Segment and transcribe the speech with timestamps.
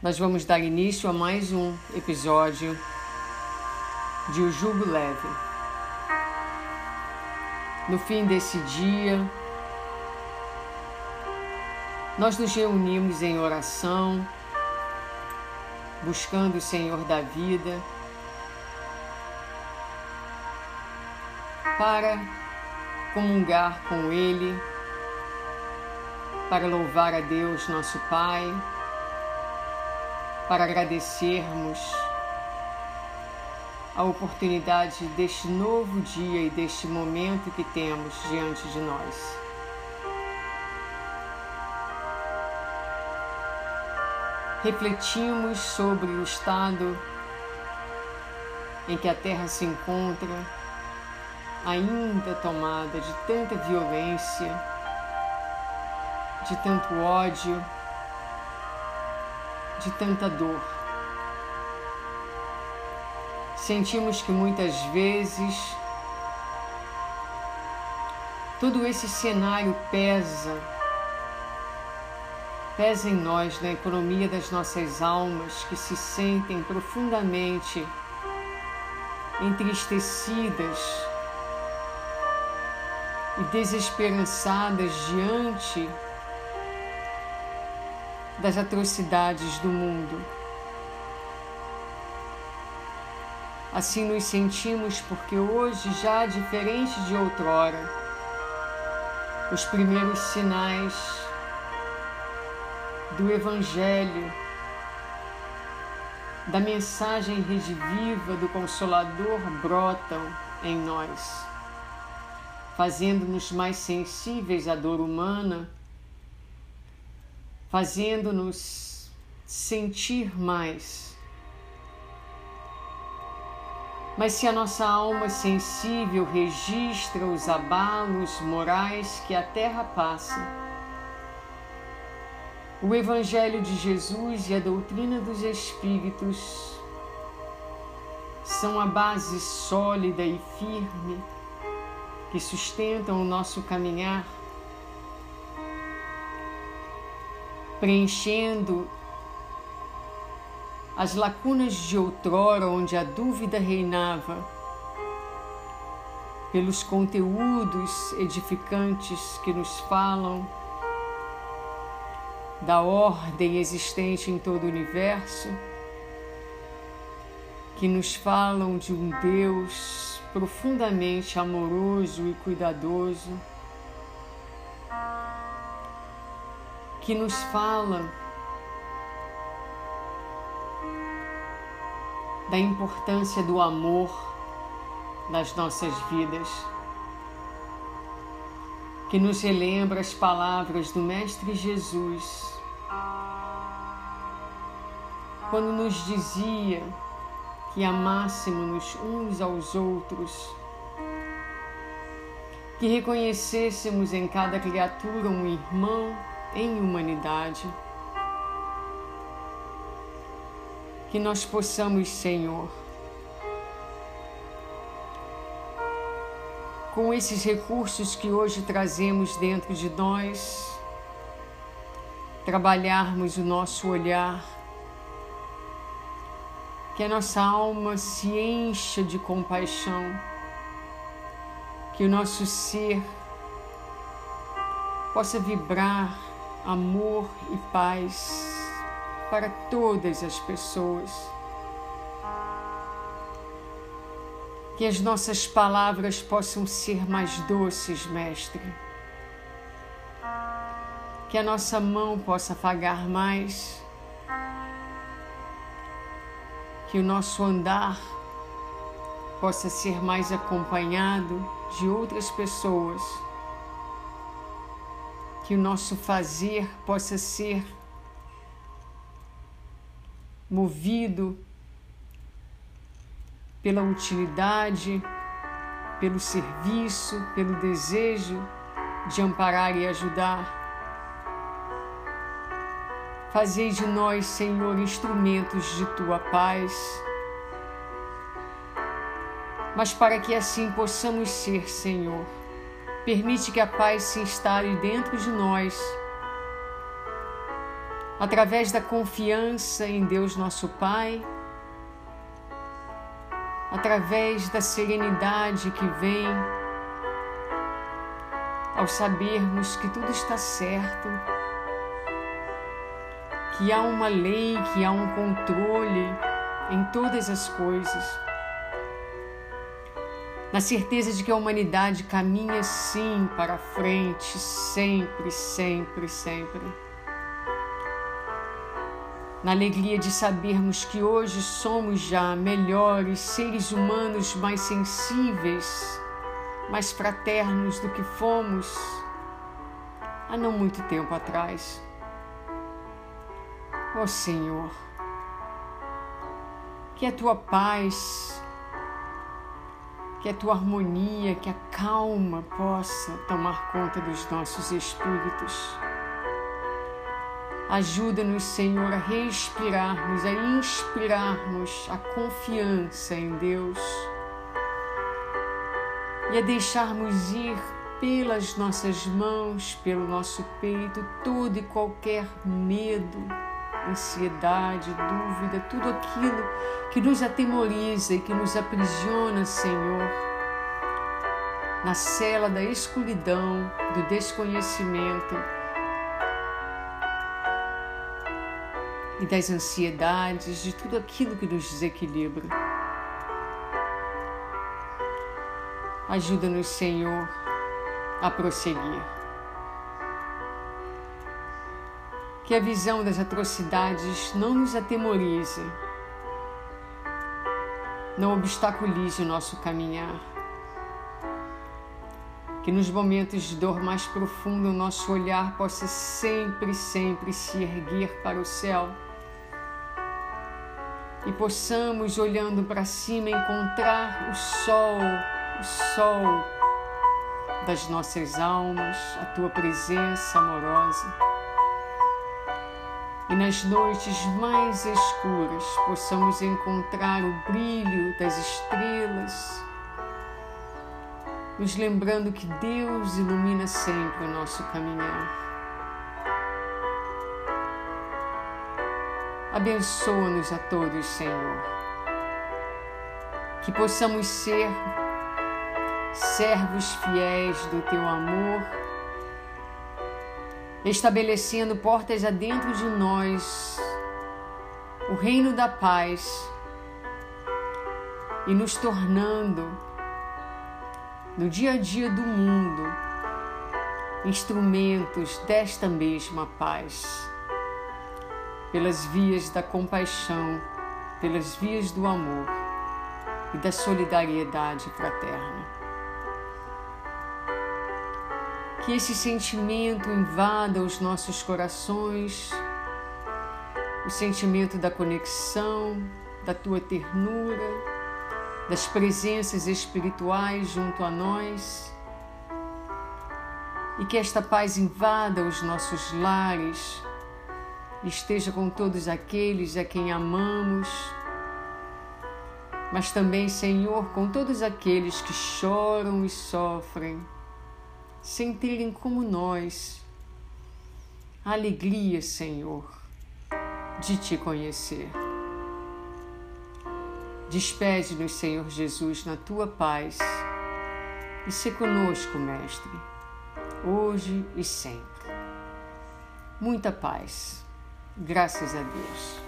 [0.00, 2.78] Nós vamos dar início a mais um episódio
[4.32, 5.28] de O Jugo Leve.
[7.88, 9.18] No fim desse dia,
[12.16, 14.24] nós nos reunimos em oração,
[16.04, 17.82] buscando o Senhor da vida,
[21.76, 22.20] para
[23.14, 24.56] comungar com Ele,
[26.48, 28.46] para louvar a Deus, nosso Pai
[30.48, 31.78] para agradecermos
[33.94, 39.38] a oportunidade deste novo dia e deste momento que temos diante de nós.
[44.64, 46.98] Refletimos sobre o estado
[48.88, 50.46] em que a Terra se encontra,
[51.66, 54.62] ainda tomada de tanta violência,
[56.48, 57.62] de tanto ódio
[59.78, 60.60] de tanta dor.
[63.56, 65.76] Sentimos que muitas vezes
[68.60, 70.58] todo esse cenário pesa,
[72.76, 77.86] pesa em nós, na economia das nossas almas que se sentem profundamente
[79.40, 80.78] entristecidas
[83.38, 85.88] e desesperançadas diante
[88.40, 90.24] das atrocidades do mundo.
[93.72, 97.88] Assim nos sentimos porque hoje, já diferente de outrora,
[99.52, 100.94] os primeiros sinais
[103.16, 104.32] do Evangelho,
[106.46, 110.22] da mensagem rediviva do Consolador brotam
[110.62, 111.44] em nós,
[112.76, 115.68] fazendo-nos mais sensíveis à dor humana
[117.70, 119.10] fazendo-nos
[119.46, 121.16] sentir mais.
[124.16, 130.40] Mas se a nossa alma sensível registra os abalos morais que a terra passa,
[132.82, 136.76] o Evangelho de Jesus e a doutrina dos Espíritos
[138.44, 141.22] são a base sólida e firme
[142.30, 144.24] que sustentam o nosso caminhar
[147.80, 148.88] preenchendo
[150.96, 154.44] as lacunas de outrora onde a dúvida reinava,
[156.50, 160.48] pelos conteúdos edificantes que nos falam
[162.62, 165.48] da ordem existente em todo o universo,
[167.76, 173.38] que nos falam de um Deus profundamente amoroso e cuidadoso
[177.08, 178.12] que nos fala
[182.50, 184.10] da importância do amor
[185.30, 186.46] nas nossas vidas,
[189.08, 192.60] que nos relembra as palavras do Mestre Jesus,
[195.48, 196.82] quando nos dizia
[197.72, 200.54] que amássemos uns aos outros,
[202.78, 206.14] que reconhecêssemos em cada criatura um irmão
[206.54, 207.66] em humanidade.
[211.10, 212.68] Que nós possamos, Senhor,
[216.94, 220.76] com esses recursos que hoje trazemos dentro de nós,
[222.44, 224.44] trabalharmos o nosso olhar,
[226.96, 230.04] que a nossa alma se encha de compaixão,
[231.94, 233.00] que o nosso ser
[235.14, 236.27] possa vibrar
[236.64, 238.66] amor e paz
[239.30, 241.10] para todas as pessoas.
[244.76, 248.62] Que as nossas palavras possam ser mais doces, Mestre.
[251.30, 253.82] Que a nossa mão possa afagar mais.
[256.90, 257.98] Que o nosso andar
[259.40, 261.44] possa ser mais acompanhado
[261.78, 263.02] de outras pessoas
[265.48, 267.64] que o nosso fazer possa ser
[270.50, 271.38] movido
[273.62, 275.02] pela utilidade,
[275.98, 278.46] pelo serviço, pelo desejo
[279.06, 280.54] de amparar e ajudar.
[283.32, 286.74] Fazei de nós, Senhor, instrumentos de tua paz,
[289.74, 292.26] mas para que assim possamos ser, Senhor,
[293.08, 295.80] Permite que a paz se instale dentro de nós,
[298.20, 301.24] através da confiança em Deus nosso Pai,
[303.72, 306.26] através da serenidade que vem
[308.76, 311.08] ao sabermos que tudo está certo,
[313.56, 316.14] que há uma lei, que há um controle
[316.68, 318.27] em todas as coisas.
[320.52, 326.62] Na certeza de que a humanidade caminha sim para frente, sempre, sempre, sempre.
[329.44, 336.00] Na alegria de sabermos que hoje somos já melhores seres humanos mais sensíveis
[336.70, 338.76] mais fraternos do que fomos
[340.28, 341.82] há não muito tempo atrás.
[343.96, 344.70] Ó oh, Senhor,
[346.94, 348.42] que a tua paz,
[350.20, 355.78] que a tua harmonia, que a calma possa tomar conta dos nossos espíritos.
[357.70, 363.78] Ajuda-nos, Senhor, a respirarmos, a inspirarmos a confiança em Deus
[366.32, 367.56] e a deixarmos ir
[368.00, 373.18] pelas nossas mãos, pelo nosso peito, todo e qualquer medo,
[373.88, 376.44] ansiedade, dúvida, tudo aquilo
[376.90, 380.02] que nos atemoriza e que nos aprisiona, Senhor,
[381.84, 385.34] na cela da escuridão, do desconhecimento
[389.20, 392.46] e das ansiedades, de tudo aquilo que nos desequilibra.
[396.08, 397.28] Ajuda-nos, Senhor,
[398.22, 399.17] a prosseguir.
[402.48, 405.62] Que a visão das atrocidades não nos atemorize,
[408.16, 410.18] não obstaculize o nosso caminhar.
[412.64, 418.20] Que nos momentos de dor mais profunda o nosso olhar possa sempre, sempre se erguer
[418.22, 418.88] para o céu
[421.26, 424.98] e possamos, olhando para cima, encontrar o sol
[425.60, 426.44] o sol
[427.66, 431.27] das nossas almas, a tua presença amorosa.
[433.28, 439.62] E nas noites mais escuras possamos encontrar o brilho das estrelas,
[441.58, 445.48] nos lembrando que Deus ilumina sempre o nosso caminhar.
[449.52, 451.56] Abençoa-nos a todos, Senhor.
[453.62, 454.70] Que possamos ser
[456.14, 458.62] servos fiéis do teu amor,
[460.84, 463.78] estabelecendo portas adentro de nós
[465.10, 466.48] o reino da paz
[468.46, 469.70] e nos tornando,
[471.36, 472.82] no dia a dia do mundo,
[474.24, 477.04] instrumentos desta mesma paz,
[478.72, 480.60] pelas vias da compaixão,
[481.20, 482.46] pelas vias do amor
[483.54, 485.67] e da solidariedade fraterna.
[488.88, 492.50] Que esse sentimento invada os nossos corações,
[494.06, 496.02] o sentimento da conexão,
[496.46, 497.70] da tua ternura,
[498.66, 501.94] das presenças espirituais junto a nós.
[503.98, 507.02] E que esta paz invada os nossos lares,
[508.02, 510.88] esteja com todos aqueles a quem amamos,
[512.90, 517.22] mas também, Senhor, com todos aqueles que choram e sofrem
[518.22, 520.00] sem terem como nós
[521.44, 522.84] a alegria, Senhor,
[524.00, 525.10] de te conhecer.
[527.50, 530.18] Despede-nos, Senhor Jesus, na tua paz
[531.46, 532.92] e se conosco, Mestre,
[533.82, 535.32] hoje e sempre.
[536.60, 537.64] Muita paz.
[538.16, 539.47] Graças a Deus.